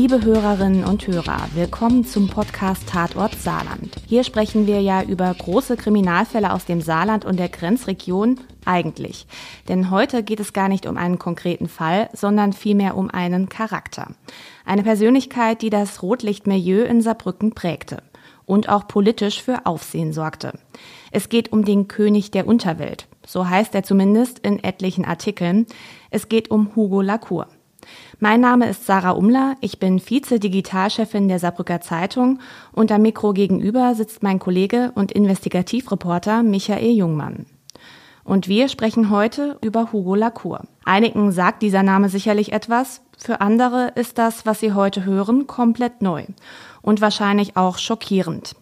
Liebe 0.00 0.24
Hörerinnen 0.24 0.84
und 0.84 1.08
Hörer, 1.08 1.48
willkommen 1.56 2.04
zum 2.04 2.28
Podcast 2.28 2.88
Tatort 2.88 3.34
Saarland. 3.34 3.96
Hier 4.06 4.22
sprechen 4.22 4.68
wir 4.68 4.80
ja 4.80 5.02
über 5.02 5.34
große 5.34 5.76
Kriminalfälle 5.76 6.52
aus 6.52 6.64
dem 6.64 6.80
Saarland 6.80 7.24
und 7.24 7.36
der 7.36 7.48
Grenzregion 7.48 8.38
eigentlich. 8.64 9.26
Denn 9.66 9.90
heute 9.90 10.22
geht 10.22 10.38
es 10.38 10.52
gar 10.52 10.68
nicht 10.68 10.86
um 10.86 10.96
einen 10.96 11.18
konkreten 11.18 11.66
Fall, 11.66 12.10
sondern 12.12 12.52
vielmehr 12.52 12.96
um 12.96 13.10
einen 13.10 13.48
Charakter. 13.48 14.12
Eine 14.64 14.84
Persönlichkeit, 14.84 15.62
die 15.62 15.70
das 15.70 16.00
Rotlichtmilieu 16.00 16.84
in 16.84 17.02
Saarbrücken 17.02 17.54
prägte 17.56 18.04
und 18.46 18.68
auch 18.68 18.86
politisch 18.86 19.42
für 19.42 19.66
Aufsehen 19.66 20.12
sorgte. 20.12 20.52
Es 21.10 21.28
geht 21.28 21.50
um 21.50 21.64
den 21.64 21.88
König 21.88 22.30
der 22.30 22.46
Unterwelt. 22.46 23.08
So 23.26 23.48
heißt 23.48 23.74
er 23.74 23.82
zumindest 23.82 24.38
in 24.38 24.62
etlichen 24.62 25.04
Artikeln. 25.04 25.66
Es 26.12 26.28
geht 26.28 26.52
um 26.52 26.76
Hugo 26.76 27.02
Lacour. 27.02 27.48
Mein 28.20 28.40
Name 28.40 28.68
ist 28.68 28.86
Sarah 28.86 29.12
Umler, 29.12 29.56
ich 29.60 29.78
bin 29.78 30.00
Vize-Digitalchefin 30.00 31.28
der 31.28 31.38
Saarbrücker 31.38 31.80
Zeitung 31.80 32.40
und 32.72 32.90
am 32.90 33.02
Mikro 33.02 33.32
gegenüber 33.32 33.94
sitzt 33.94 34.22
mein 34.22 34.38
Kollege 34.38 34.92
und 34.94 35.12
Investigativreporter 35.12 36.42
Michael 36.42 36.92
Jungmann. 36.92 37.46
Und 38.24 38.48
wir 38.48 38.68
sprechen 38.68 39.10
heute 39.10 39.56
über 39.62 39.92
Hugo 39.92 40.14
Lacour. 40.14 40.62
Einigen 40.84 41.32
sagt 41.32 41.62
dieser 41.62 41.82
Name 41.82 42.08
sicherlich 42.08 42.52
etwas, 42.52 43.00
für 43.16 43.40
andere 43.40 43.92
ist 43.94 44.18
das, 44.18 44.46
was 44.46 44.60
Sie 44.60 44.72
heute 44.72 45.04
hören, 45.04 45.46
komplett 45.46 46.02
neu 46.02 46.24
und 46.82 47.00
wahrscheinlich 47.00 47.56
auch 47.56 47.78
schockierend. 47.78 48.54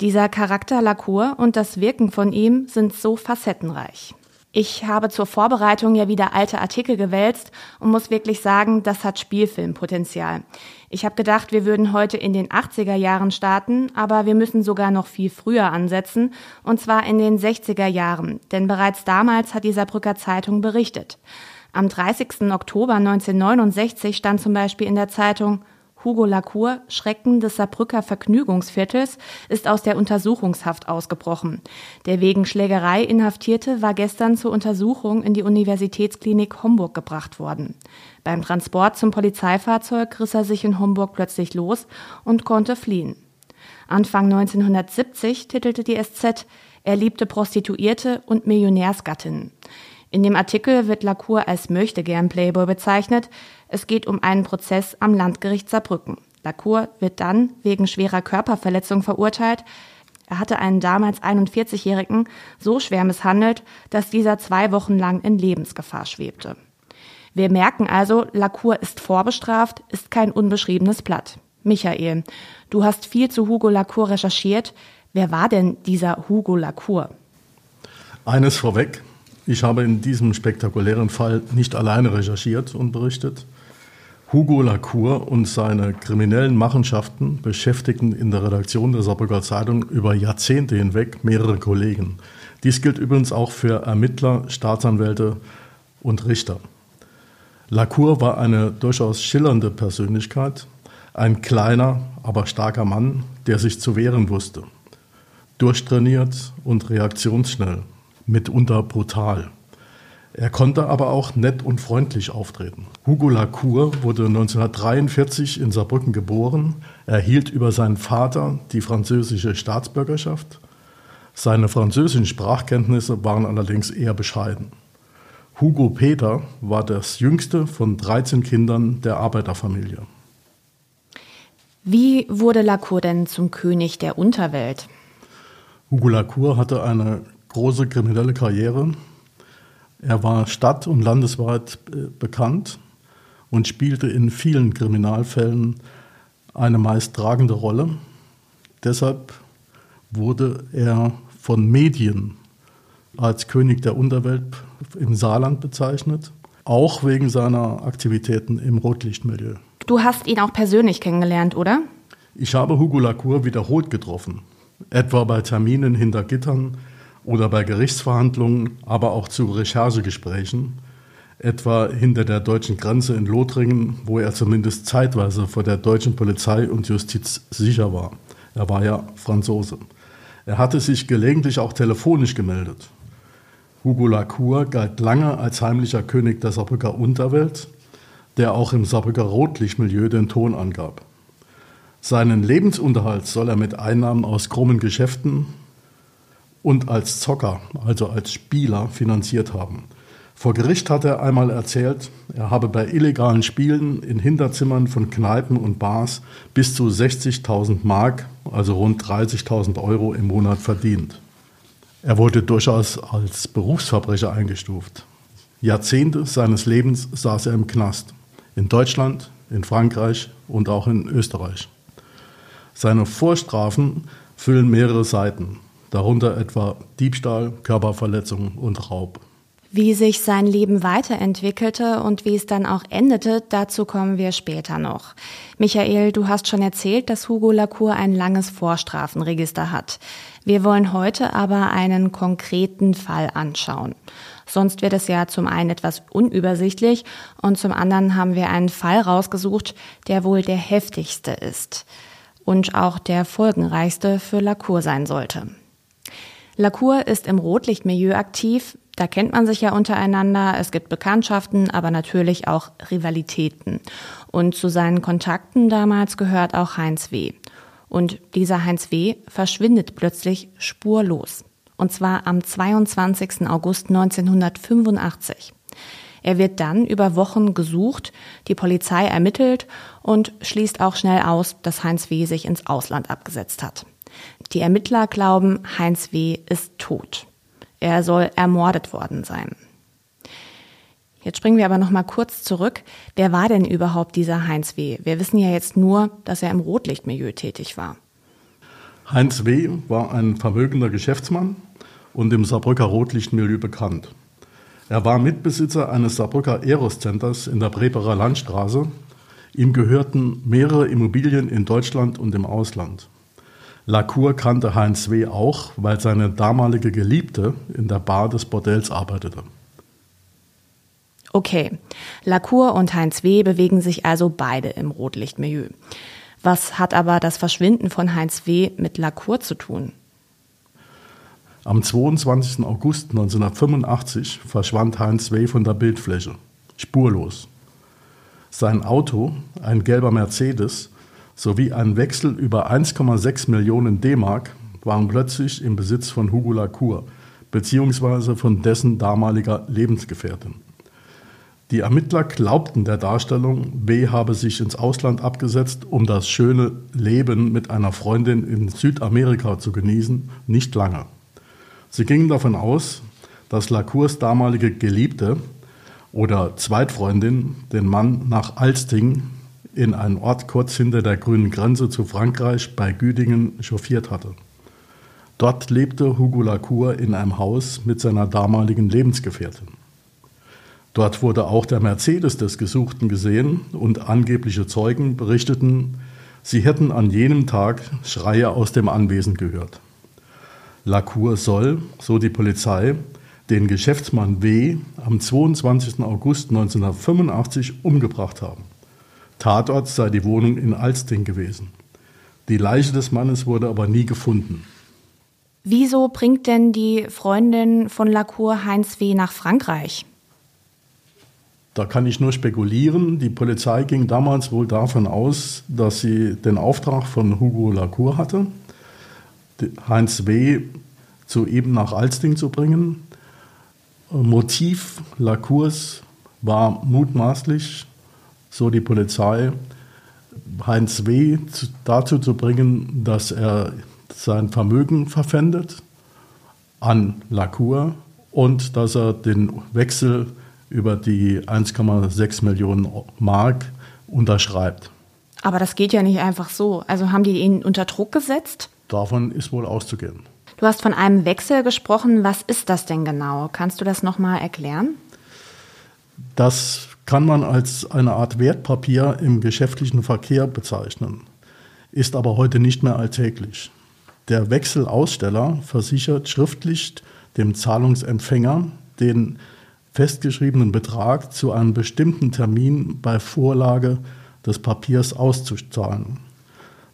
Dieser 0.00 0.28
Charakter 0.28 0.82
Lacour 0.82 1.36
und 1.38 1.56
das 1.56 1.80
Wirken 1.80 2.10
von 2.10 2.32
ihm 2.32 2.68
sind 2.68 2.94
so 2.94 3.16
facettenreich. 3.16 4.14
Ich 4.58 4.86
habe 4.86 5.10
zur 5.10 5.26
Vorbereitung 5.26 5.94
ja 5.96 6.08
wieder 6.08 6.32
alte 6.32 6.62
Artikel 6.62 6.96
gewälzt 6.96 7.52
und 7.78 7.90
muss 7.90 8.08
wirklich 8.08 8.40
sagen, 8.40 8.82
das 8.82 9.04
hat 9.04 9.18
Spielfilmpotenzial. 9.18 10.44
Ich 10.88 11.04
habe 11.04 11.14
gedacht, 11.14 11.52
wir 11.52 11.66
würden 11.66 11.92
heute 11.92 12.16
in 12.16 12.32
den 12.32 12.48
80er 12.48 12.94
Jahren 12.94 13.30
starten, 13.30 13.92
aber 13.94 14.24
wir 14.24 14.34
müssen 14.34 14.62
sogar 14.62 14.90
noch 14.90 15.08
viel 15.08 15.28
früher 15.28 15.70
ansetzen, 15.70 16.32
und 16.62 16.80
zwar 16.80 17.04
in 17.04 17.18
den 17.18 17.38
60er 17.38 17.86
Jahren, 17.86 18.40
denn 18.50 18.66
bereits 18.66 19.04
damals 19.04 19.52
hat 19.52 19.64
die 19.64 19.74
Saarbrücker 19.74 20.14
Zeitung 20.14 20.62
berichtet. 20.62 21.18
Am 21.74 21.90
30. 21.90 22.50
Oktober 22.50 22.94
1969 22.94 24.16
stand 24.16 24.40
zum 24.40 24.54
Beispiel 24.54 24.86
in 24.86 24.94
der 24.94 25.08
Zeitung 25.08 25.60
Hugo 26.06 26.24
Lacour, 26.24 26.82
Schrecken 26.86 27.40
des 27.40 27.56
Saarbrücker 27.56 28.00
Vergnügungsviertels, 28.00 29.18
ist 29.48 29.66
aus 29.66 29.82
der 29.82 29.96
Untersuchungshaft 29.96 30.88
ausgebrochen. 30.88 31.60
Der 32.06 32.20
wegen 32.20 32.46
Schlägerei 32.46 33.02
Inhaftierte 33.02 33.82
war 33.82 33.92
gestern 33.92 34.36
zur 34.36 34.52
Untersuchung 34.52 35.24
in 35.24 35.34
die 35.34 35.42
Universitätsklinik 35.42 36.62
Homburg 36.62 36.94
gebracht 36.94 37.40
worden. 37.40 37.74
Beim 38.22 38.42
Transport 38.42 38.96
zum 38.96 39.10
Polizeifahrzeug 39.10 40.20
riss 40.20 40.34
er 40.34 40.44
sich 40.44 40.62
in 40.62 40.78
Homburg 40.78 41.12
plötzlich 41.12 41.54
los 41.54 41.88
und 42.22 42.44
konnte 42.44 42.76
fliehen. 42.76 43.16
Anfang 43.88 44.32
1970 44.32 45.48
titelte 45.48 45.82
die 45.82 46.00
SZ, 46.00 46.46
er 46.84 46.94
liebte 46.94 47.26
Prostituierte 47.26 48.22
und 48.26 48.46
Millionärsgattinnen. 48.46 49.50
In 50.10 50.22
dem 50.22 50.36
Artikel 50.36 50.88
wird 50.88 51.02
Lacour 51.02 51.48
als 51.48 51.68
möchtegern 51.68 52.28
Playboy 52.28 52.66
bezeichnet. 52.66 53.28
Es 53.68 53.86
geht 53.86 54.06
um 54.06 54.22
einen 54.22 54.44
Prozess 54.44 54.96
am 55.00 55.14
Landgericht 55.14 55.68
Saarbrücken. 55.68 56.18
Lacour 56.44 56.88
wird 57.00 57.20
dann 57.20 57.52
wegen 57.62 57.86
schwerer 57.86 58.22
Körperverletzung 58.22 59.02
verurteilt. 59.02 59.64
Er 60.28 60.38
hatte 60.38 60.58
einen 60.58 60.80
damals 60.80 61.22
41-Jährigen 61.22 62.28
so 62.58 62.80
schwer 62.80 63.04
misshandelt, 63.04 63.62
dass 63.90 64.10
dieser 64.10 64.38
zwei 64.38 64.72
Wochen 64.72 64.98
lang 64.98 65.20
in 65.22 65.38
Lebensgefahr 65.38 66.06
schwebte. 66.06 66.56
Wir 67.34 67.50
merken 67.50 67.86
also, 67.86 68.26
Lacour 68.32 68.80
ist 68.80 68.98
vorbestraft, 69.00 69.82
ist 69.90 70.10
kein 70.10 70.30
unbeschriebenes 70.30 71.02
Blatt. 71.02 71.38
Michael, 71.64 72.24
du 72.70 72.84
hast 72.84 73.06
viel 73.06 73.30
zu 73.30 73.48
Hugo 73.48 73.68
Lacour 73.68 74.10
recherchiert. 74.10 74.72
Wer 75.12 75.30
war 75.30 75.48
denn 75.48 75.76
dieser 75.84 76.24
Hugo 76.28 76.56
Lacour? 76.56 77.10
Eines 78.24 78.56
vorweg, 78.56 79.02
ich 79.46 79.62
habe 79.62 79.84
in 79.84 80.00
diesem 80.00 80.34
spektakulären 80.34 81.08
Fall 81.08 81.42
nicht 81.52 81.76
alleine 81.76 82.12
recherchiert 82.12 82.74
und 82.74 82.90
berichtet. 82.90 83.46
Hugo 84.32 84.60
Lacour 84.60 85.30
und 85.30 85.46
seine 85.46 85.94
kriminellen 85.94 86.56
Machenschaften 86.56 87.40
beschäftigten 87.40 88.12
in 88.12 88.32
der 88.32 88.42
Redaktion 88.42 88.90
der 88.90 89.02
Saarbrücker 89.02 89.42
Zeitung 89.42 89.84
über 89.84 90.14
Jahrzehnte 90.14 90.76
hinweg 90.76 91.22
mehrere 91.22 91.58
Kollegen. 91.58 92.16
Dies 92.64 92.82
gilt 92.82 92.98
übrigens 92.98 93.30
auch 93.30 93.52
für 93.52 93.84
Ermittler, 93.84 94.42
Staatsanwälte 94.48 95.36
und 96.00 96.26
Richter. 96.26 96.58
Lacour 97.68 98.20
war 98.20 98.38
eine 98.38 98.72
durchaus 98.72 99.22
schillernde 99.22 99.70
Persönlichkeit, 99.70 100.66
ein 101.14 101.40
kleiner, 101.40 102.00
aber 102.24 102.46
starker 102.46 102.84
Mann, 102.84 103.22
der 103.46 103.60
sich 103.60 103.80
zu 103.80 103.94
wehren 103.94 104.28
wusste. 104.28 104.64
Durchtrainiert 105.58 106.52
und 106.64 106.90
reaktionsschnell 106.90 107.82
mitunter 108.26 108.82
brutal. 108.82 109.50
Er 110.38 110.50
konnte 110.50 110.86
aber 110.86 111.08
auch 111.08 111.34
nett 111.34 111.64
und 111.64 111.80
freundlich 111.80 112.30
auftreten. 112.30 112.86
Hugo 113.06 113.30
Lacour 113.30 114.02
wurde 114.02 114.26
1943 114.26 115.60
in 115.60 115.70
Saarbrücken 115.70 116.12
geboren, 116.12 116.74
erhielt 117.06 117.48
über 117.48 117.72
seinen 117.72 117.96
Vater 117.96 118.58
die 118.72 118.82
französische 118.82 119.54
Staatsbürgerschaft. 119.54 120.60
Seine 121.32 121.68
französischen 121.68 122.26
Sprachkenntnisse 122.26 123.24
waren 123.24 123.46
allerdings 123.46 123.90
eher 123.90 124.12
bescheiden. 124.12 124.72
Hugo 125.58 125.88
Peter 125.88 126.42
war 126.60 126.84
das 126.84 127.18
jüngste 127.18 127.66
von 127.66 127.96
13 127.96 128.42
Kindern 128.42 129.00
der 129.00 129.16
Arbeiterfamilie. 129.16 130.02
Wie 131.82 132.26
wurde 132.28 132.60
Lacour 132.60 133.00
denn 133.00 133.26
zum 133.26 133.50
König 133.50 133.98
der 133.98 134.18
Unterwelt? 134.18 134.88
Hugo 135.90 136.08
Lacour 136.08 136.58
hatte 136.58 136.82
eine 136.82 137.22
große 137.56 137.86
kriminelle 137.86 138.34
Karriere. 138.34 138.92
Er 140.02 140.22
war 140.22 140.46
stadt- 140.46 140.86
und 140.86 141.00
landesweit 141.00 141.78
äh, 141.90 142.10
bekannt 142.18 142.78
und 143.50 143.66
spielte 143.66 144.08
in 144.08 144.30
vielen 144.30 144.74
Kriminalfällen 144.74 145.76
eine 146.52 146.76
meist 146.76 147.16
tragende 147.16 147.54
Rolle. 147.54 147.88
Deshalb 148.84 149.32
wurde 150.10 150.64
er 150.74 151.12
von 151.40 151.66
Medien 151.66 152.36
als 153.16 153.48
König 153.48 153.80
der 153.80 153.96
Unterwelt 153.96 154.44
im 155.00 155.14
Saarland 155.14 155.62
bezeichnet, 155.62 156.32
auch 156.64 157.04
wegen 157.04 157.30
seiner 157.30 157.86
Aktivitäten 157.86 158.58
im 158.58 158.76
Rotlichtmilieu. 158.76 159.54
Du 159.86 160.00
hast 160.00 160.26
ihn 160.26 160.40
auch 160.40 160.52
persönlich 160.52 161.00
kennengelernt, 161.00 161.56
oder? 161.56 161.80
Ich 162.34 162.54
habe 162.54 162.78
Hugo 162.78 162.98
Lacour 162.98 163.46
wiederholt 163.46 163.88
getroffen, 163.88 164.42
etwa 164.90 165.24
bei 165.24 165.40
Terminen 165.40 165.94
hinter 165.94 166.22
Gittern 166.22 166.76
oder 167.26 167.48
bei 167.48 167.64
Gerichtsverhandlungen, 167.64 168.78
aber 168.86 169.12
auch 169.12 169.28
zu 169.28 169.46
Recherchegesprächen, 169.46 170.78
etwa 171.38 171.88
hinter 171.88 172.24
der 172.24 172.40
deutschen 172.40 172.76
Grenze 172.78 173.14
in 173.14 173.26
Lothringen, 173.26 173.98
wo 174.04 174.20
er 174.20 174.32
zumindest 174.32 174.86
zeitweise 174.86 175.46
vor 175.46 175.64
der 175.64 175.76
deutschen 175.76 176.16
Polizei 176.16 176.70
und 176.70 176.88
Justiz 176.88 177.44
sicher 177.50 177.92
war. 177.92 178.12
Er 178.54 178.68
war 178.68 178.84
ja 178.84 179.04
Franzose. 179.16 179.76
Er 180.46 180.56
hatte 180.56 180.80
sich 180.80 181.08
gelegentlich 181.08 181.58
auch 181.58 181.72
telefonisch 181.72 182.34
gemeldet. 182.34 182.88
Hugo 183.82 184.06
Lacour 184.06 184.64
galt 184.66 185.00
lange 185.00 185.36
als 185.36 185.60
heimlicher 185.60 186.02
König 186.02 186.40
der 186.40 186.52
Saarbrücker 186.52 186.96
Unterwelt, 186.96 187.68
der 188.36 188.54
auch 188.54 188.72
im 188.72 188.84
Saarbrücker 188.84 189.22
Rotlichtmilieu 189.22 190.08
den 190.08 190.28
Ton 190.28 190.54
angab. 190.54 191.02
Seinen 192.00 192.44
Lebensunterhalt 192.44 193.26
soll 193.26 193.48
er 193.48 193.56
mit 193.56 193.78
Einnahmen 193.78 194.24
aus 194.24 194.48
krummen 194.48 194.78
Geschäften, 194.78 195.46
und 196.66 196.88
als 196.88 197.20
Zocker, 197.20 197.60
also 197.84 198.08
als 198.08 198.32
Spieler, 198.32 198.88
finanziert 198.88 199.54
haben. 199.54 199.84
Vor 200.34 200.52
Gericht 200.52 200.90
hat 200.90 201.04
er 201.04 201.22
einmal 201.22 201.48
erzählt, 201.50 202.10
er 202.34 202.50
habe 202.50 202.66
bei 202.66 202.88
illegalen 202.88 203.44
Spielen 203.44 204.02
in 204.02 204.18
Hinterzimmern 204.18 204.88
von 204.88 205.08
Kneipen 205.08 205.58
und 205.58 205.78
Bars 205.78 206.22
bis 206.54 206.74
zu 206.74 206.88
60.000 206.88 207.78
Mark, 207.84 208.26
also 208.50 208.74
rund 208.74 209.00
30.000 209.04 209.80
Euro 209.80 210.12
im 210.12 210.26
Monat 210.26 210.58
verdient. 210.58 211.20
Er 212.02 212.18
wurde 212.18 212.42
durchaus 212.42 212.98
als 212.98 213.46
Berufsverbrecher 213.46 214.32
eingestuft. 214.32 215.06
Jahrzehnte 215.60 216.26
seines 216.26 216.66
Lebens 216.66 217.08
saß 217.12 217.46
er 217.46 217.52
im 217.52 217.68
Knast. 217.68 218.12
In 218.56 218.68
Deutschland, 218.68 219.30
in 219.50 219.62
Frankreich 219.62 220.30
und 220.48 220.68
auch 220.68 220.88
in 220.88 221.06
Österreich. 221.06 221.68
Seine 222.74 223.06
Vorstrafen 223.06 224.08
füllen 224.36 224.68
mehrere 224.68 225.04
Seiten 225.04 225.60
darunter 225.96 226.36
etwa 226.36 226.76
Diebstahl, 227.00 227.52
Körperverletzung 227.62 228.58
und 228.58 228.90
Raub. 228.90 229.18
Wie 229.70 229.94
sich 229.94 230.20
sein 230.20 230.46
Leben 230.46 230.82
weiterentwickelte 230.82 232.02
und 232.02 232.24
wie 232.24 232.36
es 232.36 232.46
dann 232.46 232.66
auch 232.66 232.82
endete, 232.90 233.42
dazu 233.48 233.84
kommen 233.84 234.16
wir 234.18 234.32
später 234.32 234.78
noch. 234.78 235.14
Michael, 235.58 236.12
du 236.12 236.28
hast 236.28 236.48
schon 236.48 236.60
erzählt, 236.60 237.08
dass 237.08 237.28
Hugo 237.28 237.50
Lacour 237.50 237.94
ein 237.94 238.14
langes 238.14 238.50
Vorstrafenregister 238.50 239.72
hat. 239.72 239.98
Wir 240.44 240.64
wollen 240.64 240.92
heute 240.92 241.34
aber 241.34 241.70
einen 241.70 242.12
konkreten 242.12 242.94
Fall 242.94 243.30
anschauen. 243.32 243.94
Sonst 244.46 244.82
wird 244.82 244.92
es 244.92 245.08
ja 245.08 245.26
zum 245.26 245.46
einen 245.46 245.70
etwas 245.70 246.02
unübersichtlich 246.10 247.04
und 247.40 247.58
zum 247.58 247.72
anderen 247.72 248.16
haben 248.16 248.34
wir 248.34 248.50
einen 248.50 248.68
Fall 248.68 249.00
rausgesucht, 249.00 249.74
der 250.08 250.24
wohl 250.24 250.42
der 250.42 250.56
heftigste 250.56 251.32
ist 251.32 251.86
und 252.44 252.74
auch 252.74 252.98
der 252.98 253.24
folgenreichste 253.24 254.20
für 254.20 254.40
Lacour 254.40 254.82
sein 254.82 255.06
sollte. 255.06 255.48
Lacour 256.56 257.06
ist 257.06 257.26
im 257.26 257.38
Rotlichtmilieu 257.38 258.14
aktiv, 258.14 258.78
da 258.96 259.06
kennt 259.06 259.32
man 259.32 259.46
sich 259.46 259.60
ja 259.60 259.72
untereinander, 259.72 260.54
es 260.58 260.70
gibt 260.70 260.88
Bekanntschaften, 260.88 261.70
aber 261.70 261.90
natürlich 261.90 262.48
auch 262.48 262.70
Rivalitäten. 262.90 263.80
Und 264.32 264.54
zu 264.54 264.68
seinen 264.68 265.02
Kontakten 265.02 265.68
damals 265.68 266.16
gehört 266.16 266.54
auch 266.54 266.78
Heinz 266.78 267.12
W. 267.12 267.34
Und 267.88 268.18
dieser 268.34 268.64
Heinz 268.64 268.90
W. 268.90 269.16
verschwindet 269.28 269.96
plötzlich 269.96 270.48
spurlos. 270.56 271.44
Und 271.76 271.92
zwar 271.92 272.26
am 272.26 272.42
22. 272.42 273.46
August 273.48 273.88
1985. 273.90 275.52
Er 276.22 276.38
wird 276.38 276.58
dann 276.58 276.86
über 276.86 277.14
Wochen 277.16 277.52
gesucht, 277.52 278.12
die 278.48 278.54
Polizei 278.54 279.06
ermittelt 279.06 279.66
und 280.02 280.32
schließt 280.40 280.80
auch 280.80 280.96
schnell 280.96 281.22
aus, 281.22 281.56
dass 281.60 281.84
Heinz 281.84 282.08
W. 282.08 282.24
sich 282.24 282.46
ins 282.46 282.66
Ausland 282.66 283.10
abgesetzt 283.10 283.62
hat. 283.62 283.84
Die 284.52 284.60
Ermittler 284.60 285.06
glauben, 285.06 285.60
Heinz 285.78 286.12
W. 286.12 286.38
ist 286.48 286.78
tot. 286.78 287.26
Er 287.80 288.02
soll 288.02 288.30
ermordet 288.36 288.92
worden 288.92 289.24
sein. 289.24 289.56
Jetzt 291.22 291.38
springen 291.38 291.56
wir 291.56 291.66
aber 291.66 291.78
noch 291.78 291.90
mal 291.90 292.04
kurz 292.04 292.44
zurück. 292.44 292.82
Wer 293.16 293.32
war 293.32 293.48
denn 293.48 293.64
überhaupt 293.64 294.14
dieser 294.14 294.46
Heinz 294.46 294.76
W.? 294.76 294.98
Wir 295.02 295.18
wissen 295.18 295.38
ja 295.38 295.50
jetzt 295.50 295.76
nur, 295.76 296.10
dass 296.24 296.42
er 296.42 296.52
im 296.52 296.60
Rotlichtmilieu 296.60 297.32
tätig 297.32 297.76
war. 297.76 297.96
Heinz 299.10 299.44
W. 299.44 299.70
war 299.88 300.12
ein 300.12 300.36
vermögender 300.36 300.88
Geschäftsmann 300.88 301.56
und 302.14 302.32
im 302.32 302.44
Saarbrücker 302.44 302.84
Rotlichtmilieu 302.84 303.58
bekannt. 303.58 304.14
Er 304.88 305.04
war 305.04 305.18
Mitbesitzer 305.18 305.90
eines 305.90 306.14
Saarbrücker 306.14 306.62
Eros-Centers 306.62 307.48
in 307.48 307.58
der 307.58 307.70
Breberer 307.70 308.14
Landstraße. 308.14 308.86
Ihm 309.52 309.72
gehörten 309.72 310.42
mehrere 310.44 310.86
Immobilien 310.86 311.48
in 311.48 311.64
Deutschland 311.64 312.20
und 312.20 312.36
im 312.36 312.46
Ausland. 312.46 313.08
Lacour 313.88 314.34
kannte 314.34 314.74
Heinz 314.74 315.10
W. 315.10 315.26
auch, 315.26 315.70
weil 315.76 316.00
seine 316.00 316.28
damalige 316.28 316.90
Geliebte 316.90 317.54
in 317.72 317.86
der 317.86 318.00
Bar 318.00 318.28
des 318.28 318.44
Bordells 318.44 318.90
arbeitete. 318.90 319.44
Okay, 321.32 321.78
Lacour 322.24 322.74
und 322.74 322.94
Heinz 322.94 323.22
W. 323.22 323.44
bewegen 323.44 323.80
sich 323.80 324.04
also 324.04 324.28
beide 324.28 324.70
im 324.70 324.90
Rotlichtmilieu. 324.90 325.68
Was 326.42 326.80
hat 326.80 326.94
aber 326.94 327.20
das 327.20 327.36
Verschwinden 327.36 327.90
von 327.90 328.16
Heinz 328.16 328.42
W. 328.46 328.72
mit 328.76 328.98
Lacour 328.98 329.38
zu 329.38 329.54
tun? 329.54 329.92
Am 331.64 331.82
22. 331.82 332.64
August 332.64 333.10
1985 333.10 334.40
verschwand 334.44 334.98
Heinz 334.98 335.30
W. 335.30 335.46
von 335.46 335.62
der 335.62 335.74
Bildfläche, 335.74 336.34
spurlos. 336.76 337.46
Sein 338.50 338.82
Auto, 338.82 339.32
ein 339.62 339.84
gelber 339.84 340.10
Mercedes, 340.10 340.90
sowie 341.36 341.72
ein 341.72 341.96
Wechsel 341.96 342.36
über 342.36 342.72
1,6 342.72 343.50
Millionen 343.50 344.00
D-Mark 344.00 344.56
waren 344.82 345.06
plötzlich 345.06 345.62
im 345.62 345.76
Besitz 345.76 346.10
von 346.10 346.32
Hugo 346.32 346.52
Lacour 346.52 347.04
beziehungsweise 347.50 348.36
von 348.36 348.62
dessen 348.62 348.98
damaliger 348.98 349.64
Lebensgefährtin. 349.68 350.56
Die 351.70 351.80
Ermittler 351.80 352.22
glaubten 352.24 352.84
der 352.84 352.96
Darstellung, 352.96 353.84
B 353.84 354.08
habe 354.08 354.34
sich 354.34 354.60
ins 354.60 354.76
Ausland 354.76 355.20
abgesetzt, 355.20 355.84
um 355.88 356.06
das 356.06 356.28
schöne 356.28 356.72
Leben 356.92 357.52
mit 357.52 357.70
einer 357.70 357.92
Freundin 357.92 358.46
in 358.46 358.68
Südamerika 358.68 359.58
zu 359.58 359.72
genießen, 359.72 360.30
nicht 360.46 360.74
lange. 360.74 361.06
Sie 361.90 362.04
gingen 362.04 362.28
davon 362.28 362.54
aus, 362.54 363.02
dass 363.48 363.70
Lacours 363.70 364.18
damalige 364.18 364.70
Geliebte 364.70 365.36
oder 366.12 366.56
Zweitfreundin 366.56 367.56
den 367.72 367.86
Mann 367.86 368.28
nach 368.28 368.56
Alsting 368.56 369.22
in 369.76 369.92
einen 369.94 370.16
Ort 370.16 370.48
kurz 370.48 370.76
hinter 370.76 371.02
der 371.02 371.18
grünen 371.18 371.50
Grenze 371.50 371.90
zu 371.90 372.04
Frankreich 372.04 372.74
bei 372.74 372.92
Güdingen 372.92 373.62
chauffiert 373.62 374.10
hatte. 374.10 374.34
Dort 375.38 375.70
lebte 375.70 376.18
Hugo 376.18 376.40
Lacour 376.40 376.98
in 376.98 377.14
einem 377.14 377.36
Haus 377.36 377.82
mit 377.84 378.00
seiner 378.00 378.26
damaligen 378.26 378.88
Lebensgefährtin. 378.88 379.68
Dort 380.94 381.22
wurde 381.22 381.44
auch 381.44 381.66
der 381.66 381.80
Mercedes 381.80 382.38
des 382.38 382.56
Gesuchten 382.56 383.10
gesehen 383.10 383.60
und 383.72 384.08
angebliche 384.08 384.66
Zeugen 384.66 385.18
berichteten, 385.18 385.98
sie 386.42 386.60
hätten 386.60 386.90
an 386.90 387.10
jenem 387.10 387.46
Tag 387.46 387.82
Schreie 388.02 388.48
aus 388.48 388.72
dem 388.72 388.88
Anwesen 388.88 389.34
gehört. 389.34 389.80
Lacour 390.86 391.36
soll, 391.36 391.82
so 392.00 392.18
die 392.18 392.30
Polizei, 392.30 392.94
den 393.50 393.66
Geschäftsmann 393.66 394.42
W. 394.42 394.78
am 394.96 395.20
22. 395.20 396.00
August 396.00 396.48
1985 396.48 397.84
umgebracht 397.84 398.40
haben. 398.40 398.64
Tatort 399.38 399.88
sei 399.88 400.10
die 400.10 400.24
Wohnung 400.24 400.56
in 400.56 400.74
Alsting 400.74 401.24
gewesen. 401.24 401.68
Die 402.48 402.58
Leiche 402.58 402.92
des 402.92 403.12
Mannes 403.12 403.46
wurde 403.46 403.68
aber 403.68 403.86
nie 403.86 404.06
gefunden. 404.06 404.64
Wieso 405.64 406.08
bringt 406.08 406.46
denn 406.46 406.72
die 406.72 407.06
Freundin 407.08 407.88
von 407.88 408.06
Lacour 408.06 408.64
Heinz 408.64 409.00
W. 409.00 409.14
nach 409.14 409.32
Frankreich? 409.32 410.06
Da 411.74 411.84
kann 411.84 412.06
ich 412.06 412.20
nur 412.20 412.32
spekulieren. 412.32 413.18
Die 413.18 413.28
Polizei 413.28 413.82
ging 413.82 414.06
damals 414.06 414.52
wohl 414.52 414.66
davon 414.66 415.06
aus, 415.06 415.64
dass 415.68 416.00
sie 416.00 416.36
den 416.36 416.56
Auftrag 416.56 417.04
von 417.04 417.40
Hugo 417.40 417.72
Lacour 417.72 418.16
hatte, 418.16 418.46
Heinz 419.88 420.24
W. 420.24 420.62
zu 421.26 421.46
ihm 421.46 421.72
nach 421.72 421.92
Alsting 421.92 422.36
zu 422.36 422.48
bringen. 422.48 423.02
Motiv 424.10 425.02
Lacours 425.18 426.02
war 426.42 426.84
mutmaßlich 426.84 427.86
so 428.50 428.70
die 428.70 428.80
Polizei, 428.80 429.52
Heinz 430.66 431.06
W. 431.06 431.38
dazu 431.84 432.18
zu 432.18 432.34
bringen, 432.34 433.04
dass 433.04 433.32
er 433.32 433.72
sein 434.14 434.48
Vermögen 434.48 435.08
verpfändet 435.08 435.82
an 436.80 437.22
Lacour 437.30 437.94
und 438.30 438.76
dass 438.76 438.94
er 438.94 439.12
den 439.12 439.62
Wechsel 439.72 440.26
über 440.68 440.96
die 440.96 441.40
1,6 441.40 442.44
Millionen 442.44 442.88
Mark 443.18 443.66
unterschreibt. 444.08 444.90
Aber 445.42 445.58
das 445.58 445.74
geht 445.74 445.92
ja 445.92 446.02
nicht 446.02 446.18
einfach 446.18 446.50
so. 446.50 446.82
Also 446.86 447.12
haben 447.12 447.22
die 447.22 447.38
ihn 447.38 447.62
unter 447.62 447.84
Druck 447.84 448.12
gesetzt? 448.12 448.68
Davon 448.88 449.30
ist 449.32 449.52
wohl 449.52 449.66
auszugehen. 449.66 450.20
Du 450.56 450.66
hast 450.66 450.82
von 450.82 450.94
einem 450.94 451.24
Wechsel 451.24 451.62
gesprochen. 451.62 452.24
Was 452.24 452.42
ist 452.42 452.68
das 452.68 452.86
denn 452.86 453.04
genau? 453.04 453.48
Kannst 453.52 453.80
du 453.80 453.84
das 453.84 454.02
nochmal 454.02 454.40
erklären? 454.40 454.94
Das 456.34 456.88
kann 457.06 457.24
man 457.24 457.44
als 457.44 457.88
eine 457.90 458.12
Art 458.12 458.38
Wertpapier 458.38 459.18
im 459.20 459.40
geschäftlichen 459.40 460.02
Verkehr 460.02 460.46
bezeichnen, 460.46 461.22
ist 461.92 462.16
aber 462.16 462.36
heute 462.36 462.58
nicht 462.58 462.82
mehr 462.82 462.96
alltäglich. 462.96 463.70
Der 464.28 464.50
Wechselaussteller 464.50 465.60
versichert 465.62 466.28
schriftlich 466.28 466.96
dem 467.36 467.54
Zahlungsempfänger 467.54 468.66
den 468.98 469.38
festgeschriebenen 469.92 470.72
Betrag 470.72 471.32
zu 471.32 471.52
einem 471.52 471.74
bestimmten 471.74 472.32
Termin 472.32 473.00
bei 473.00 473.20
Vorlage 473.20 473.98
des 474.44 474.58
Papiers 474.58 475.12
auszuzahlen. 475.12 476.18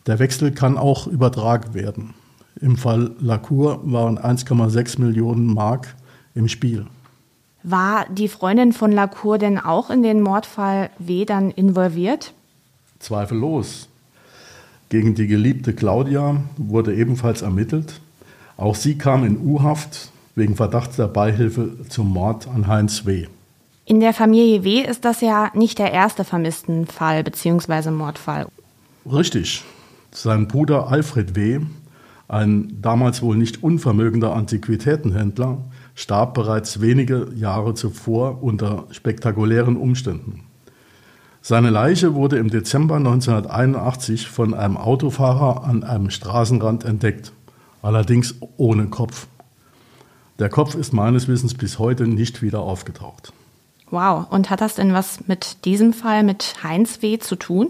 Der 0.06 0.18
Wechsel 0.18 0.52
kann 0.52 0.76
auch 0.76 1.06
übertragen 1.06 1.74
werden. 1.74 2.14
Im 2.60 2.76
Fall 2.76 3.12
Lacour 3.18 3.80
waren 3.84 4.18
1,6 4.18 5.00
Millionen 5.00 5.46
Mark 5.46 5.96
im 6.34 6.48
Spiel. 6.48 6.86
War 7.62 8.06
die 8.10 8.28
Freundin 8.28 8.72
von 8.72 8.90
Lacour 8.90 9.38
denn 9.38 9.58
auch 9.58 9.90
in 9.90 10.02
den 10.02 10.20
Mordfall 10.20 10.90
W 10.98 11.24
dann 11.24 11.50
involviert? 11.50 12.32
Zweifellos. 12.98 13.88
Gegen 14.88 15.14
die 15.14 15.26
geliebte 15.26 15.72
Claudia 15.72 16.36
wurde 16.56 16.94
ebenfalls 16.94 17.42
ermittelt. 17.42 18.00
Auch 18.56 18.74
sie 18.74 18.98
kam 18.98 19.24
in 19.24 19.38
U-Haft 19.38 20.10
wegen 20.34 20.56
Verdachts 20.56 20.96
der 20.96 21.08
Beihilfe 21.08 21.76
zum 21.88 22.08
Mord 22.12 22.48
an 22.48 22.66
Heinz 22.66 23.06
W. 23.06 23.26
In 23.84 24.00
der 24.00 24.12
Familie 24.12 24.64
W 24.64 24.82
ist 24.82 25.04
das 25.04 25.20
ja 25.20 25.50
nicht 25.54 25.78
der 25.78 25.92
erste 25.92 26.24
Vermisstenfall 26.24 27.24
bzw. 27.24 27.90
Mordfall. 27.90 28.46
Richtig. 29.10 29.64
Sein 30.12 30.46
Bruder 30.46 30.88
Alfred 30.88 31.34
W., 31.34 31.60
ein 32.28 32.78
damals 32.80 33.22
wohl 33.22 33.36
nicht 33.36 33.62
unvermögender 33.62 34.34
Antiquitätenhändler, 34.34 35.58
starb 35.94 36.34
bereits 36.34 36.80
wenige 36.80 37.28
Jahre 37.34 37.74
zuvor 37.74 38.42
unter 38.42 38.84
spektakulären 38.90 39.76
Umständen. 39.76 40.44
Seine 41.40 41.70
Leiche 41.70 42.14
wurde 42.14 42.38
im 42.38 42.50
Dezember 42.50 42.96
1981 42.96 44.28
von 44.28 44.54
einem 44.54 44.76
Autofahrer 44.76 45.64
an 45.64 45.82
einem 45.82 46.10
Straßenrand 46.10 46.84
entdeckt, 46.84 47.32
allerdings 47.82 48.36
ohne 48.56 48.86
Kopf. 48.86 49.26
Der 50.38 50.48
Kopf 50.48 50.74
ist 50.74 50.92
meines 50.92 51.28
Wissens 51.28 51.54
bis 51.54 51.78
heute 51.78 52.06
nicht 52.06 52.42
wieder 52.42 52.60
aufgetaucht. 52.60 53.32
Wow, 53.90 54.26
und 54.30 54.50
hat 54.50 54.60
das 54.60 54.76
denn 54.76 54.94
was 54.94 55.26
mit 55.26 55.64
diesem 55.64 55.92
Fall 55.92 56.22
mit 56.22 56.62
Heinz 56.62 57.02
W. 57.02 57.18
zu 57.18 57.36
tun? 57.36 57.68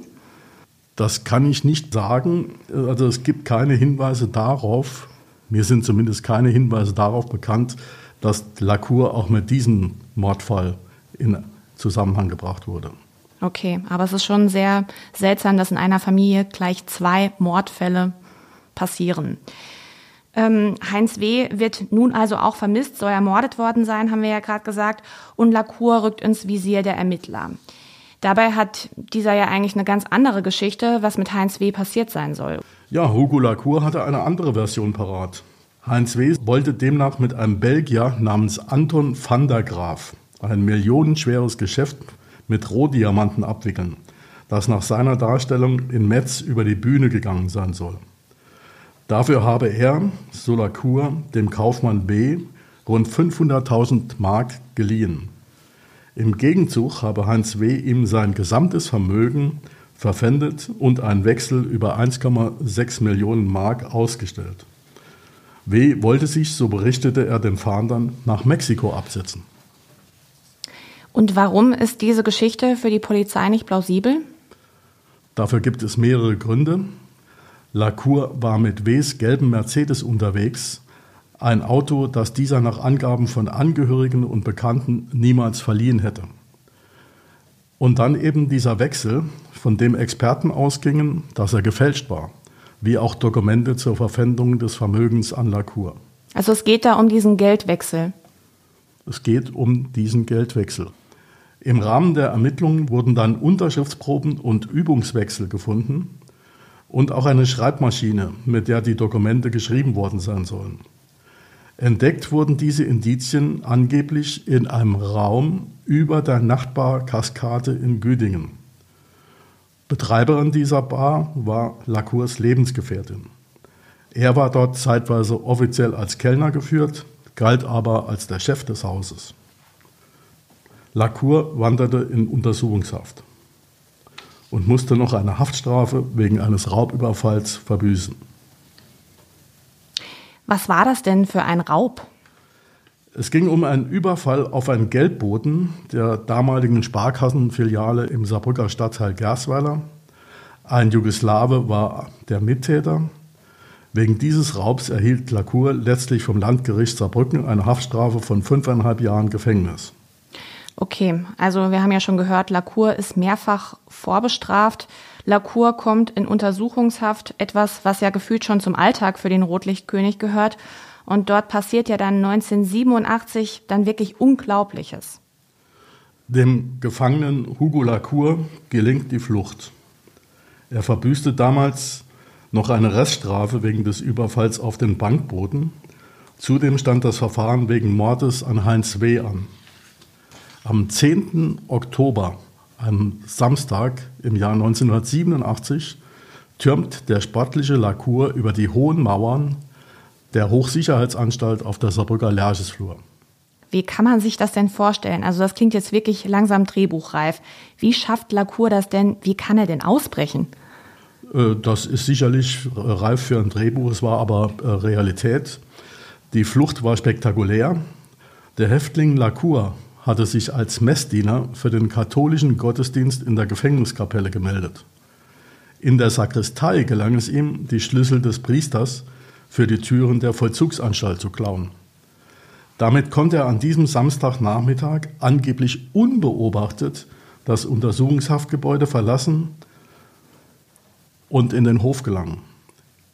Das 0.95 1.25
kann 1.25 1.51
ich 1.51 1.65
nicht 1.65 1.93
sagen. 1.93 2.55
Also 2.73 3.07
es 3.07 3.23
gibt 3.25 3.45
keine 3.45 3.75
Hinweise 3.75 4.29
darauf, 4.29 5.09
mir 5.49 5.65
sind 5.65 5.85
zumindest 5.85 6.23
keine 6.23 6.51
Hinweise 6.51 6.93
darauf 6.93 7.29
bekannt, 7.29 7.77
dass 8.23 8.47
Lacour 8.59 9.15
auch 9.15 9.29
mit 9.29 9.51
diesem 9.51 9.97
Mordfall 10.15 10.79
in 11.19 11.45
Zusammenhang 11.77 12.29
gebracht 12.29 12.67
wurde. 12.67 12.91
Okay, 13.43 13.81
aber 13.89 14.05
es 14.05 14.13
ist 14.13 14.25
schon 14.25 14.49
sehr 14.49 14.87
seltsam, 15.13 15.57
dass 15.57 15.73
in 15.73 15.77
einer 15.77 15.99
Familie 15.99 16.45
gleich 16.45 16.87
zwei 16.87 17.33
Mordfälle 17.39 18.13
passieren. 18.75 19.37
Ähm, 20.35 20.77
Heinz 20.91 21.21
W. 21.21 21.49
wird 21.53 21.93
nun 21.93 22.15
also 22.15 22.37
auch 22.37 22.57
vermisst, 22.57 22.97
soll 22.97 23.11
ermordet 23.11 23.59
worden 23.59 23.85
sein, 23.85 24.11
haben 24.11 24.23
wir 24.23 24.31
ja 24.31 24.41
gerade 24.41 24.65
gesagt, 24.65 25.05
und 25.37 25.53
Lacour 25.53 26.05
rückt 26.05 26.23
ins 26.23 26.49
Visier 26.49 26.83
der 26.83 26.97
Ermittler. 26.97 27.51
Dabei 28.23 28.53
hat 28.53 28.89
dieser 28.97 29.35
ja 29.35 29.47
eigentlich 29.47 29.75
eine 29.75 29.85
ganz 29.85 30.05
andere 30.09 30.43
Geschichte, 30.43 30.99
was 31.03 31.19
mit 31.19 31.35
Heinz 31.35 31.59
W. 31.59 31.73
passiert 31.73 32.09
sein 32.11 32.35
soll. 32.35 32.61
Ja, 32.89 33.13
Hugo 33.13 33.41
Lacour 33.41 33.83
hatte 33.83 34.05
eine 34.05 34.23
andere 34.23 34.55
Version 34.55 34.93
parat. 34.93 35.43
Heinz 35.85 36.17
W. 36.17 36.37
wollte 36.45 36.75
demnach 36.75 37.19
mit 37.19 37.35
einem 37.35 37.59
Belgier 37.59 38.17
namens 38.21 38.61
Anton 38.61 39.17
van 39.17 39.49
der 39.49 39.65
Graaf 39.65 40.15
ein 40.39 40.65
millionenschweres 40.65 41.59
Geschäft 41.59 41.97
mit 42.47 42.71
Rohdiamanten 42.71 43.43
abwickeln, 43.43 43.97
das 44.49 44.69
nach 44.69 44.83
seiner 44.83 45.17
Darstellung 45.17 45.91
in 45.91 46.07
Metz 46.07 46.41
über 46.41 46.63
die 46.63 46.77
Bühne 46.77 47.09
gegangen 47.09 47.49
sein 47.49 47.73
soll. 47.73 47.97
Dafür 49.09 49.43
habe 49.43 49.67
er, 49.71 50.03
Solacour, 50.31 51.15
dem 51.35 51.51
Kaufmann 51.51 52.07
B. 52.07 52.39
rund 52.87 53.09
500.000 53.09 54.13
Mark 54.19 54.53
geliehen. 54.77 55.31
Im 56.15 56.37
Gegenzug 56.37 57.03
habe 57.03 57.27
Heinz 57.27 57.59
W. 57.59 57.75
ihm 57.75 58.07
sein 58.07 58.35
gesamtes 58.35 58.87
Vermögen 58.87 59.59
verpfändet 59.97 60.71
und 60.79 61.01
einen 61.01 61.25
Wechsel 61.25 61.65
über 61.65 61.99
1,6 61.99 63.03
Millionen 63.03 63.51
Mark 63.51 63.93
ausgestellt. 63.93 64.65
W. 65.67 66.03
wollte 66.03 66.27
sich, 66.27 66.55
so 66.55 66.69
berichtete 66.69 67.27
er 67.27 67.39
den 67.39 67.57
Fahndern, 67.57 68.15
nach 68.25 68.45
Mexiko 68.45 68.93
absetzen. 68.93 69.43
Und 71.13 71.37
warum 71.37 71.73
ist 71.73 72.01
diese 72.01 72.23
Geschichte 72.23 72.77
für 72.77 72.91
die 72.91 72.99
Polizei 72.99 73.49
nicht 73.49 73.67
plausibel? 73.67 74.23
Dafür 75.35 75.61
gibt 75.61 75.83
es 75.83 75.97
mehrere 75.97 76.37
Gründe. 76.37 76.85
Lacour 77.73 78.35
war 78.41 78.59
mit 78.59 78.87
Ws 78.87 79.19
gelben 79.19 79.51
Mercedes 79.51 80.03
unterwegs, 80.03 80.83
ein 81.39 81.63
Auto, 81.63 82.07
das 82.07 82.33
dieser 82.33 82.61
nach 82.61 82.79
Angaben 82.79 83.27
von 83.27 83.49
Angehörigen 83.49 84.25
und 84.25 84.45
Bekannten 84.45 85.09
niemals 85.13 85.61
verliehen 85.61 85.99
hätte. 85.99 86.23
Und 87.79 87.99
dann 87.99 88.19
eben 88.19 88.49
dieser 88.49 88.79
Wechsel, 88.79 89.25
von 89.53 89.77
dem 89.77 89.95
Experten 89.95 90.51
ausgingen, 90.51 91.25
dass 91.35 91.53
er 91.53 91.63
gefälscht 91.63 92.11
war, 92.11 92.31
wie 92.83 92.99
auch 92.99 93.15
Dokumente 93.15 93.77
zur 93.77 93.97
Verpfändung 93.97 94.59
des 94.59 94.75
Vermögens 94.75 95.33
an 95.33 95.47
Lacour. 95.47 95.97
Also 96.35 96.53
es 96.53 96.65
geht 96.65 96.85
da 96.85 96.95
um 96.95 97.09
diesen 97.09 97.37
Geldwechsel. 97.39 98.13
Es 99.07 99.23
geht 99.23 99.55
um 99.55 99.93
diesen 99.93 100.27
Geldwechsel. 100.27 100.89
Im 101.61 101.79
Rahmen 101.79 102.15
der 102.15 102.29
Ermittlungen 102.29 102.89
wurden 102.89 103.15
dann 103.15 103.37
Unterschriftsproben 103.37 104.39
und 104.39 104.67
Übungswechsel 104.67 105.49
gefunden 105.49 106.19
und 106.89 107.13
auch 107.13 107.27
eine 107.27 107.47
Schreibmaschine, 107.47 108.33
mit 108.45 108.67
der 108.67 108.83
die 108.83 108.97
Dokumente 108.97 109.51
geschrieben 109.53 109.95
worden 109.95 110.19
sein 110.19 110.45
sollen. 110.45 110.81
Entdeckt 111.77 112.33
wurden 112.33 112.57
diese 112.57 112.85
Indizien 112.85 113.65
angeblich 113.65 114.49
in 114.49 114.67
einem 114.67 114.97
Raum 114.97 115.69
über 115.85 116.21
der 116.21 116.41
Nachtbar-Kaskade 116.41 117.73
in 117.73 118.01
Güdingen. 118.01 118.62
Betreiberin 119.93 120.53
dieser 120.53 120.81
Bar 120.81 121.31
war 121.35 121.77
Lacours 121.85 122.39
Lebensgefährtin. 122.39 123.27
Er 124.15 124.37
war 124.37 124.51
dort 124.51 124.79
zeitweise 124.79 125.45
offiziell 125.45 125.95
als 125.95 126.17
Kellner 126.17 126.51
geführt, 126.51 127.05
galt 127.35 127.63
aber 127.63 128.09
als 128.09 128.27
der 128.27 128.41
Chef 128.41 128.65
des 128.65 128.85
Hauses. 128.85 129.35
Lacour 130.95 131.59
wanderte 131.61 131.99
in 131.99 132.27
Untersuchungshaft 132.27 133.23
und 134.51 134.67
musste 134.67 134.97
noch 134.97 135.13
eine 135.13 135.39
Haftstrafe 135.39 136.07
wegen 136.17 136.41
eines 136.41 136.71
Raubüberfalls 136.71 137.57
verbüßen. 137.57 138.15
Was 140.47 140.71
war 140.71 140.87
das 140.87 141.03
denn 141.03 141.27
für 141.27 141.43
ein 141.43 141.61
Raub? 141.61 142.07
Es 143.15 143.31
ging 143.31 143.49
um 143.49 143.63
einen 143.65 143.91
Überfall 143.91 144.47
auf 144.47 144.71
einen 144.71 144.89
Geldboten 144.89 145.75
der 145.93 146.17
damaligen 146.17 146.83
Sparkassenfiliale 146.83 148.07
im 148.07 148.25
Saarbrücker 148.25 148.71
Stadtteil 148.71 149.13
Gersweiler. 149.13 149.83
Ein 150.65 150.91
Jugoslawe 150.91 151.69
war 151.69 152.09
der 152.31 152.41
Mittäter. 152.41 153.03
Wegen 153.93 154.19
dieses 154.19 154.57
Raubs 154.57 154.89
erhielt 154.89 155.31
Lacour 155.31 155.75
letztlich 155.75 156.23
vom 156.23 156.39
Landgericht 156.39 156.97
Saarbrücken 156.97 157.45
eine 157.45 157.67
Haftstrafe 157.67 158.21
von 158.21 158.43
fünfeinhalb 158.43 159.03
Jahren 159.03 159.29
Gefängnis. 159.29 159.93
Okay, 160.77 161.23
also 161.37 161.71
wir 161.71 161.83
haben 161.83 161.93
ja 161.93 162.01
schon 162.01 162.17
gehört, 162.17 162.49
Lacour 162.49 162.95
ist 162.97 163.19
mehrfach 163.19 163.75
vorbestraft. 163.89 164.89
Lacour 165.27 165.77
kommt 165.77 166.09
in 166.09 166.27
Untersuchungshaft, 166.27 167.35
etwas, 167.37 167.85
was 167.85 168.01
ja 168.01 168.09
gefühlt 168.09 168.47
schon 168.47 168.61
zum 168.61 168.75
Alltag 168.75 169.19
für 169.19 169.29
den 169.29 169.43
Rotlichtkönig 169.43 170.19
gehört. 170.19 170.57
Und 171.05 171.31
dort 171.31 171.49
passiert 171.49 171.89
ja 171.89 171.97
dann 171.97 172.25
1987 172.25 173.65
dann 173.67 173.87
wirklich 173.87 174.21
Unglaubliches. 174.21 175.21
Dem 176.29 176.79
Gefangenen 176.81 177.59
Hugo 177.59 177.83
Lacour 177.83 178.39
gelingt 178.71 179.13
die 179.13 179.19
Flucht. 179.19 179.73
Er 180.71 180.83
verbüßte 180.83 181.33
damals 181.33 182.05
noch 182.53 182.71
eine 182.71 182.95
Reststrafe 182.95 183.63
wegen 183.63 183.85
des 183.85 184.01
Überfalls 184.01 184.61
auf 184.61 184.79
den 184.79 184.97
Bankboten. 184.97 185.73
Zudem 186.39 186.79
stand 186.79 187.05
das 187.05 187.19
Verfahren 187.19 187.69
wegen 187.69 187.95
Mordes 187.95 188.43
an 188.43 188.65
Heinz 188.65 189.01
W. 189.01 189.21
an. 189.21 189.47
Am 190.65 190.89
10. 190.89 191.63
Oktober, 191.69 192.39
einem 192.79 193.21
Samstag 193.27 194.11
im 194.23 194.37
Jahr 194.37 194.53
1987, 194.53 195.99
türmt 196.59 197.09
der 197.09 197.21
sportliche 197.21 197.75
Lacour 197.75 198.35
über 198.35 198.53
die 198.53 198.69
hohen 198.69 199.03
Mauern 199.03 199.57
der 200.35 200.51
Hochsicherheitsanstalt 200.51 201.65
auf 201.65 201.79
der 201.79 201.91
Saarbrücker 201.91 202.33
Lerchesflur. 202.33 202.97
Wie 203.71 203.83
kann 203.83 204.05
man 204.05 204.21
sich 204.21 204.37
das 204.37 204.53
denn 204.53 204.69
vorstellen? 204.69 205.25
Also 205.25 205.39
das 205.41 205.55
klingt 205.55 205.73
jetzt 205.73 205.93
wirklich 205.93 206.27
langsam 206.27 206.65
drehbuchreif. 206.65 207.41
Wie 207.79 207.95
schafft 207.95 208.31
Lacour 208.31 208.69
das 208.69 208.91
denn? 208.91 209.17
Wie 209.23 209.35
kann 209.35 209.57
er 209.57 209.67
denn 209.67 209.81
ausbrechen? 209.81 210.49
Äh, 211.33 211.57
das 211.61 211.87
ist 211.87 212.07
sicherlich 212.07 212.69
reif 212.75 213.23
für 213.23 213.39
ein 213.39 213.49
Drehbuch, 213.49 213.91
es 213.91 214.03
war 214.03 214.19
aber 214.19 214.53
äh, 214.63 214.69
Realität. 214.69 215.59
Die 216.35 216.45
Flucht 216.45 216.83
war 216.83 216.97
spektakulär. 216.97 217.77
Der 218.59 218.69
Häftling 218.69 219.17
Lacour 219.17 219.75
hatte 220.03 220.27
sich 220.27 220.53
als 220.53 220.81
Messdiener 220.81 221.49
für 221.55 221.71
den 221.71 221.89
katholischen 221.89 222.57
Gottesdienst 222.57 223.23
in 223.23 223.37
der 223.37 223.47
Gefängniskapelle 223.47 224.31
gemeldet. 224.31 224.85
In 225.81 225.97
der 225.97 226.11
Sakristei 226.11 226.83
gelang 226.85 227.15
es 227.15 227.29
ihm, 227.29 227.67
die 227.69 227.81
Schlüssel 227.81 228.21
des 228.21 228.41
Priesters 228.41 229.05
für 229.53 229.67
die 229.67 229.77
Türen 229.77 230.19
der 230.19 230.33
Vollzugsanstalt 230.33 231.21
zu 231.21 231.29
klauen. 231.29 231.73
Damit 232.79 233.11
konnte 233.11 233.37
er 233.37 233.45
an 233.49 233.59
diesem 233.59 233.87
Samstagnachmittag 233.87 235.09
angeblich 235.19 235.91
unbeobachtet 235.93 237.07
das 237.45 237.67
Untersuchungshaftgebäude 237.67 238.87
verlassen 238.87 239.49
und 241.29 241.53
in 241.53 241.65
den 241.65 241.83
Hof 241.83 242.03
gelangen. 242.03 242.39